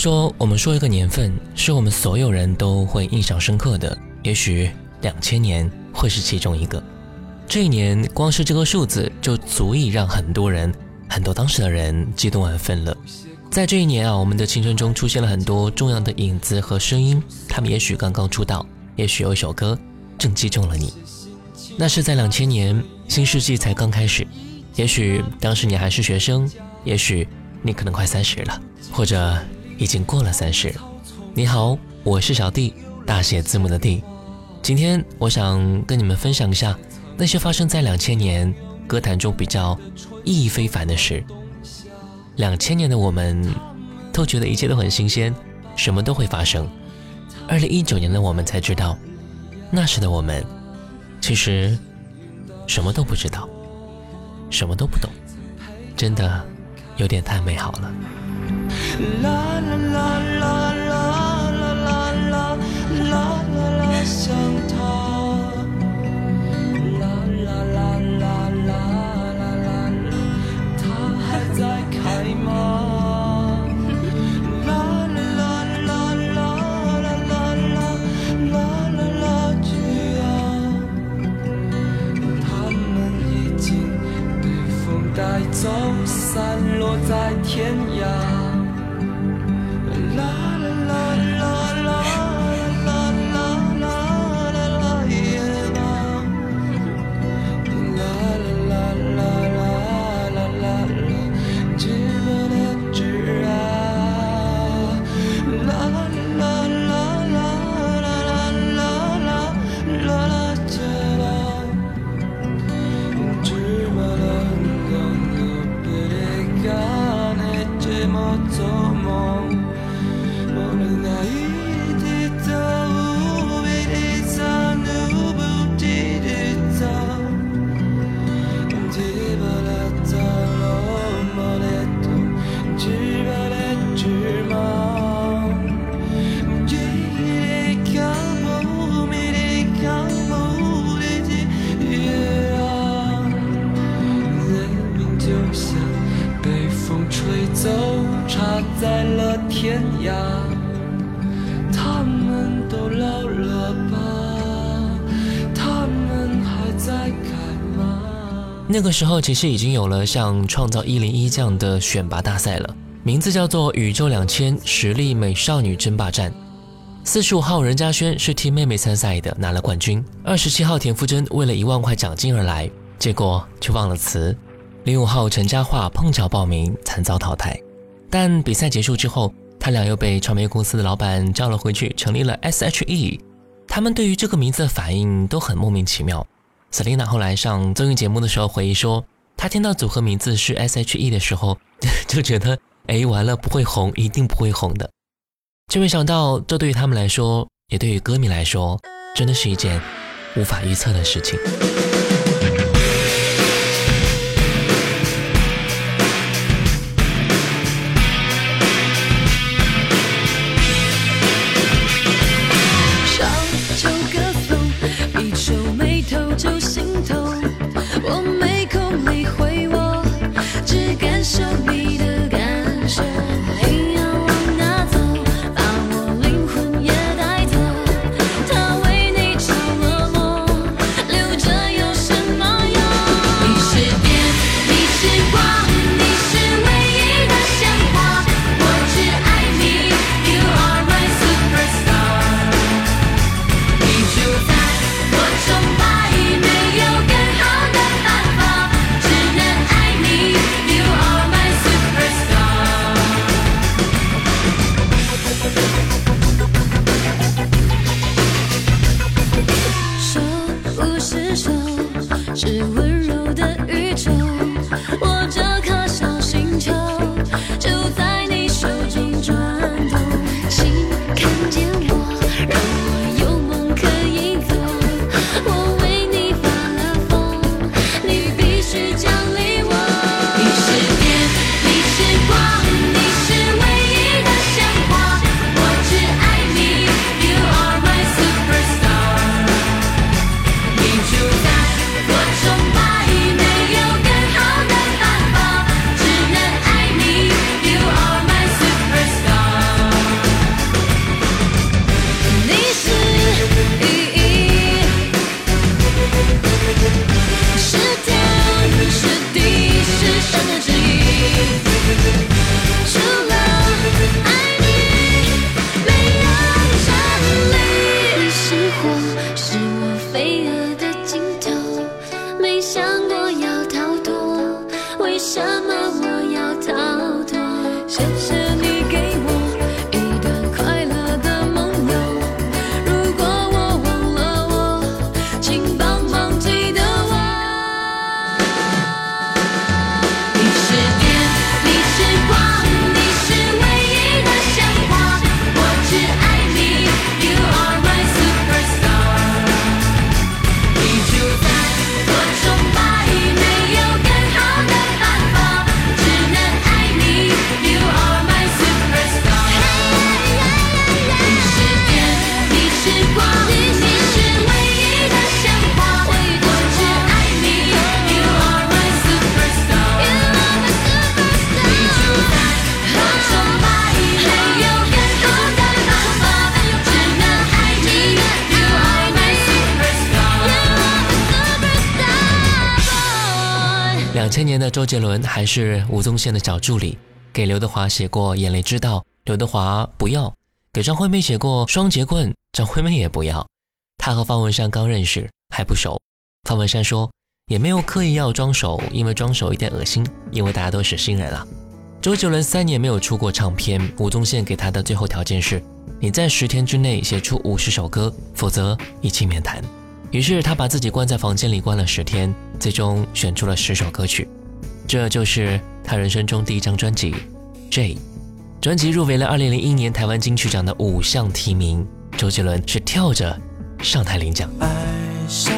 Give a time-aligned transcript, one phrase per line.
[0.00, 4.70] 说我们说一个年份是我们所有人都会印象深刻的，也许
[5.02, 6.82] 两千年会是其中一个。
[7.46, 10.72] 这一年，光是这个数字就足以让很多人、
[11.06, 12.96] 很多当时的人激动万分了。
[13.50, 18.64] 在这一年啊，我们的青春中出现了很多重要的影子和声音，他们也许刚刚出道，
[18.96, 19.78] 也许有一首歌
[20.16, 20.94] 正击中了你。
[21.76, 24.26] 那是在两千年，新世纪才刚开始，
[24.76, 26.50] 也许当时你还是学生，
[26.84, 27.28] 也许
[27.60, 29.36] 你可能快三十了，或者。
[29.80, 30.72] 已经过了三十
[31.32, 32.74] 你好，我是小 D，
[33.06, 34.04] 大写字母的 D。
[34.60, 36.78] 今天我想跟你们分享一下
[37.16, 38.54] 那些发生在两千年
[38.86, 39.78] 歌坛中比较
[40.22, 41.24] 意义非凡的事。
[42.36, 43.48] 两千年的我们
[44.12, 45.34] 都觉得一切都很新鲜，
[45.76, 46.68] 什么都会发生。
[47.48, 48.94] 二零一九年的我们才知道，
[49.70, 50.44] 那时的我们
[51.22, 51.76] 其实
[52.66, 53.48] 什么都不知道，
[54.50, 55.10] 什么都不懂，
[55.96, 56.46] 真的
[56.98, 57.90] 有点太美好了。
[59.00, 59.00] 啦啦啦啦啦啦啦
[61.56, 62.56] 啦啦
[63.10, 64.34] 啦啦，想
[64.68, 64.76] 她，
[67.00, 67.04] 啦
[67.46, 67.80] 啦啦啦
[68.20, 70.12] 啦啦啦啦
[71.24, 72.84] 还在开吗？
[74.66, 75.92] 啦啦啦啦
[76.34, 77.00] 啦啦
[77.30, 79.50] 啦啦啦啦，
[82.42, 83.88] 他们已经
[84.42, 85.70] 被风带走，
[86.04, 86.44] 散
[86.78, 88.39] 落在天涯。
[149.60, 150.10] 天涯。
[151.70, 153.96] 他他们们都老了吧？
[156.42, 157.12] 还在
[158.66, 166.30] 那个时候其实已经有了像《创造一零一》这样的选拔大赛了，名字叫做《宇宙两千实力美少女争霸战》。
[167.04, 170.02] 四十五号任嘉萱是替妹妹参赛的，拿了冠军。
[170.24, 174.34] 二十七号田馥甄为了一万块奖金而来，结果却忘了词。
[174.84, 177.54] 零五号陈嘉桦碰巧报名，惨遭淘汰。
[178.08, 179.30] 但比赛结束之后。
[179.60, 183.20] 他俩又被传媒公司的老板叫了回去，成立了 S.H.E。
[183.68, 186.26] 他们对于这个名字的反应都很莫名其妙。
[186.72, 189.04] Selina 后来上综艺节目的时候回忆说，
[189.36, 191.58] 她听到组合名字是 S.H.E 的时候，
[192.08, 194.90] 就觉得哎，完了，不会红，一定不会红的。
[195.70, 198.80] 却没想到，这对于他们来说，也对于歌迷来说，
[199.14, 199.80] 真的是一件
[200.36, 201.38] 无法预测的事情。
[328.00, 328.39] attention
[384.90, 386.98] 周杰伦还是吴宗宪的小助理，
[387.32, 390.24] 给刘德华写过《眼泪知道》，刘德华不要；
[390.72, 393.46] 给张惠妹写过《双截棍》，张惠妹也不要。
[393.98, 395.96] 他和方文山刚认识，还不熟。
[396.42, 397.08] 方文山说
[397.46, 401.46] ：“也没有刻意要装熟，因为装熟有点恶心，因为大家都是新人啊。”
[402.02, 405.62] 周杰伦三年没有出过唱片，吴宗宪给他的最后条件是
[406.02, 409.62] ：“你在十天之内写出五十首歌，否则一切免谈。”
[410.10, 414.28] 于是他把自己关在房间里关了十天，最终选出了十首歌曲。
[414.90, 417.12] 这就是他人生中第一张专辑
[417.70, 417.94] 《J》，
[418.60, 421.86] 专辑入围了二零零一年台湾金曲奖的五项提名，
[422.18, 423.40] 周杰伦是跳着
[423.84, 424.50] 上台领奖。
[424.58, 424.68] 爱
[425.28, 425.54] 像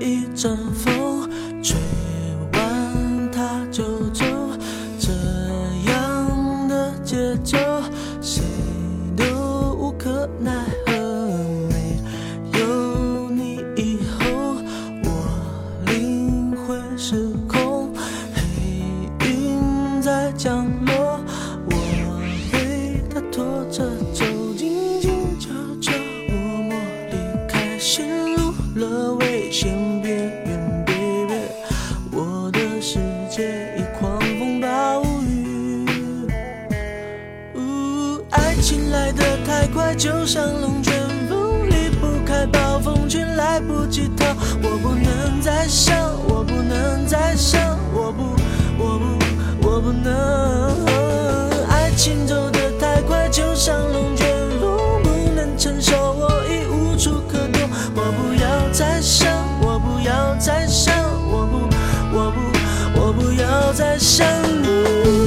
[0.00, 0.93] 一阵风。
[45.68, 45.96] 想，
[46.28, 47.60] 我不能再想，
[47.94, 48.22] 我不，
[48.78, 48.98] 我
[49.60, 50.84] 不，我不能。
[51.68, 54.26] 爱情走的太快，就像龙卷
[54.60, 57.60] 风，不能承受，我已无处可躲。
[57.94, 59.28] 我不要再想，
[59.60, 60.94] 我不要再想，
[61.30, 64.26] 我不，我不，我不要再想
[64.62, 65.23] 你。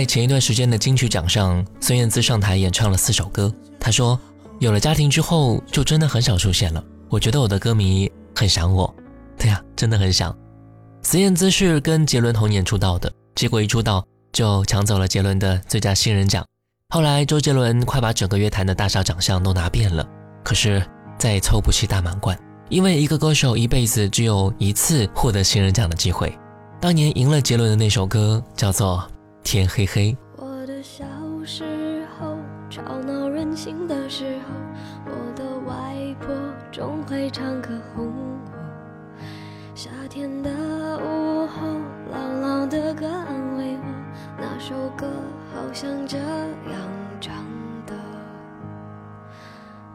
[0.00, 3.52] 在前一段时间的金曲奖上，孙燕姿上台演唱了四首歌。
[3.78, 4.18] 她说
[4.58, 6.82] ：“有了家庭之后，就真的很少出现了。
[7.10, 8.90] 我觉得我的歌迷很想我，
[9.36, 10.34] 对呀，真的很想。”
[11.04, 14.02] 孙燕姿是跟杰伦同年出道的，结果一出道
[14.32, 16.42] 就抢走了杰伦的最佳新人奖。
[16.88, 20.02] 后来周杰伦快把整个乐坛的大大小奖项都拿遍了，
[20.42, 20.82] 可是
[21.18, 22.34] 再也凑不齐大满贯，
[22.70, 26.34] 因为一个歌手一辈子只有一次获得新人奖的机会。
[26.80, 29.06] 当年赢了杰伦的那首歌叫做。
[29.42, 31.04] 天黑黑我的小
[31.44, 32.36] 时候
[32.68, 36.34] 吵闹任性的时候我的外婆
[36.70, 39.22] 总会唱歌哄我
[39.74, 40.50] 夏天的
[40.98, 41.66] 午后
[42.12, 43.84] 姥姥的歌安慰我
[44.38, 45.06] 那首歌
[45.54, 46.80] 好像这样
[47.20, 47.34] 唱
[47.86, 47.94] 的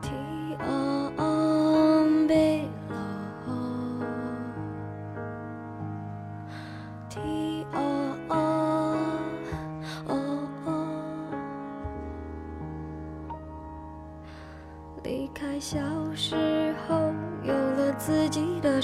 [0.02, 0.10] t
[0.68, 1.45] 哦哦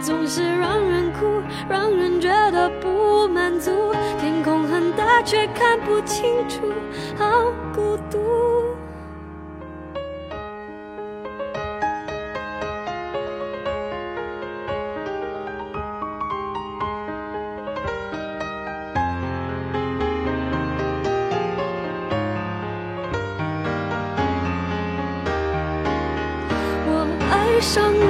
[0.00, 3.92] 总是让人哭，让人觉得不满足。
[4.18, 6.62] 天空很大，却看不清楚，
[7.18, 8.18] 好孤独。
[26.86, 28.09] 我爱上。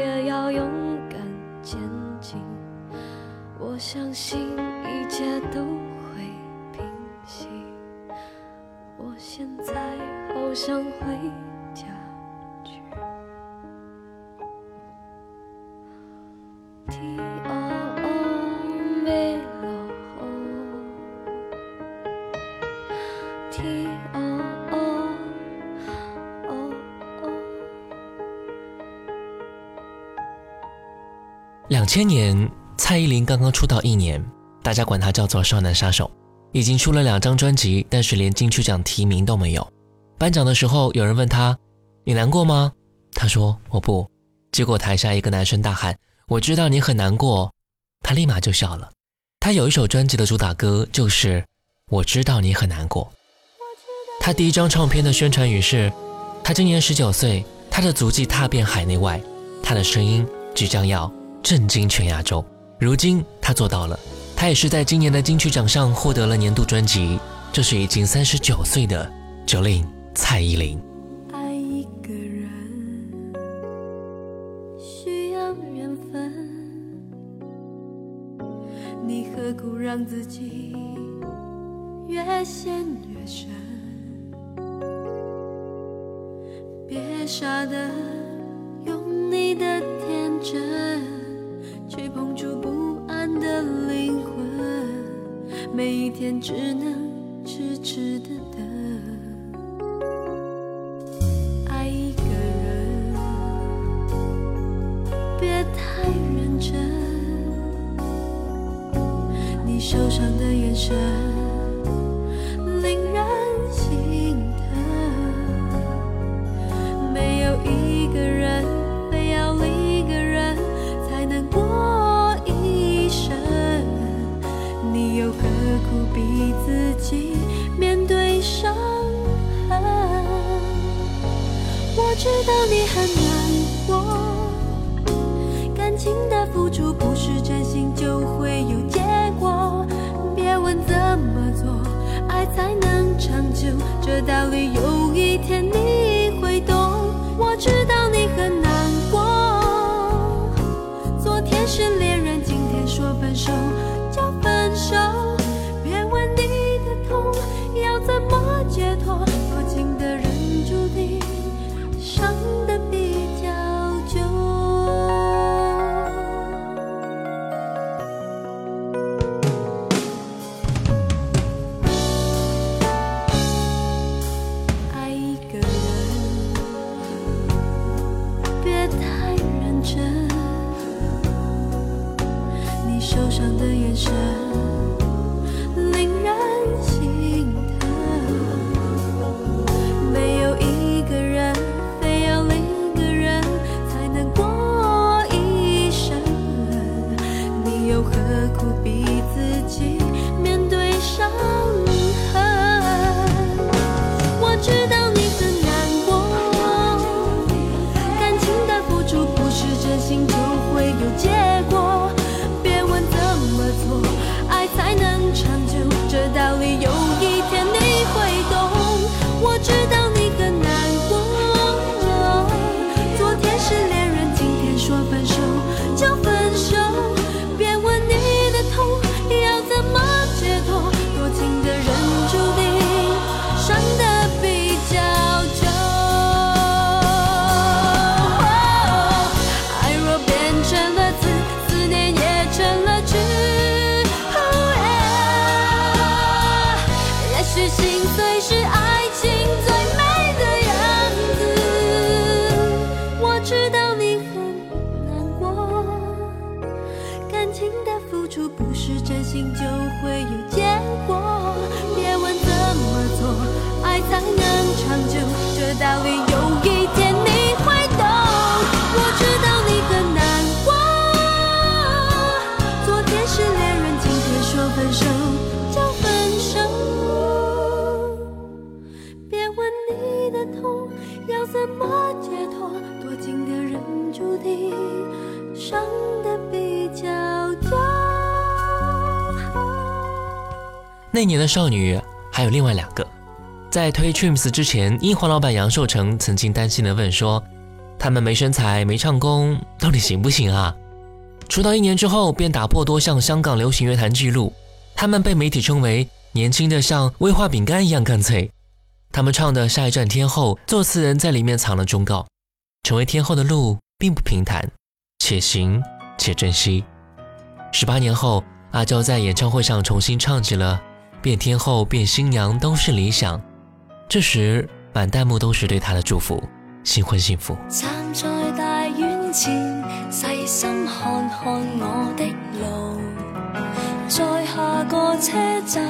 [0.00, 0.66] 也要勇
[1.10, 1.20] 敢
[1.62, 1.78] 前
[2.22, 2.38] 进，
[3.58, 6.24] 我相信一切都会
[6.72, 6.82] 平
[7.26, 7.46] 息。
[8.96, 9.74] 我现在
[10.34, 11.49] 好想回。
[31.92, 34.24] 千年，蔡依林刚刚出道一年，
[34.62, 36.08] 大家管她叫做“少男杀手”，
[36.54, 39.72] 已经出了两张专辑，但是连金曲奖提名都没有。
[40.16, 41.58] 颁奖的时候，有人问她
[42.06, 42.70] ：“你难过吗？”
[43.12, 44.08] 她说：“我不。”
[44.54, 45.98] 结果台下一个男生大喊
[46.30, 47.52] ：“我知道你很难过。”
[48.06, 48.92] 她立马就笑了。
[49.40, 51.40] 她有一首专辑的主打歌就是
[51.88, 53.02] 《我知道你很难过》。
[54.20, 55.92] 她第一张唱片的宣传语是
[56.44, 59.20] ：“她今年十九岁，她的足迹踏遍海内外，
[59.60, 62.44] 她的声音即将要。”震惊全亚洲
[62.78, 63.98] 如今他做到了
[64.36, 67.18] 他也是在今年的金曲奖上获得了年度专辑
[67.52, 69.10] 这是已经三十九岁的
[69.46, 70.78] jolin 蔡依林
[71.32, 72.48] 爱一个人
[74.78, 76.32] 需要缘分
[79.06, 80.74] 你何苦让自己
[82.06, 83.48] 越陷越深
[86.88, 87.90] 别傻的
[88.84, 91.19] 用你的天真
[92.14, 94.88] 碰触不安的灵魂，
[95.74, 99.58] 每一天只能痴痴的等。
[101.68, 103.12] 爱一个人，
[105.38, 106.04] 别太
[106.36, 106.74] 认真。
[109.64, 111.49] 你受伤的眼神。
[291.12, 292.00] 那年的少女
[292.32, 293.04] 还有另外两个，
[293.68, 297.42] 在推 trims 之前，英皇老板杨受成曾经担心地问说
[297.98, 300.74] ：“他们没身材，没唱功，到底行不行啊？”
[301.48, 304.52] 出道一年之后，便打破多项香港流行乐坛纪录。
[304.94, 308.48] 他们被媒体称为“年轻的像威化饼干一样干脆”。
[309.12, 312.24] 他们唱的《下一站天后》，作词人在里面藏了忠告：
[312.84, 314.62] 成为天后的路并不平坦，
[315.24, 315.82] 且行
[316.16, 316.84] 且珍惜。
[317.72, 320.80] 十八年后，阿娇在演唱会上重新唱起了。
[321.22, 323.40] 变天后变新娘都是理想
[324.08, 326.42] 这时满弹幕都是对他的祝福
[326.82, 332.24] 新婚幸福站在大院前细心看看我的
[332.58, 332.98] 路
[334.08, 335.84] 再下个车站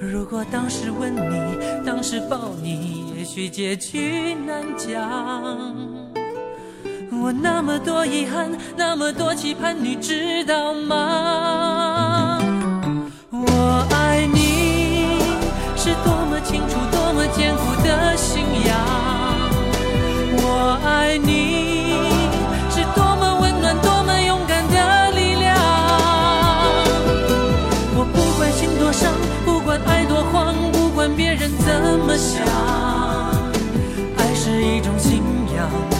[0.00, 4.94] 如果当时吻你，当时抱你，也许结局难讲。
[7.12, 12.38] 我那么多遗憾，那么多期盼，你知道吗？
[13.30, 15.06] 我爱你，
[15.76, 18.80] 是多么清楚，多么坚固的信仰。
[20.38, 21.49] 我爱你。
[31.20, 31.68] 别人怎
[32.06, 32.42] 么想？
[34.16, 35.20] 爱是一种信
[35.54, 35.99] 仰。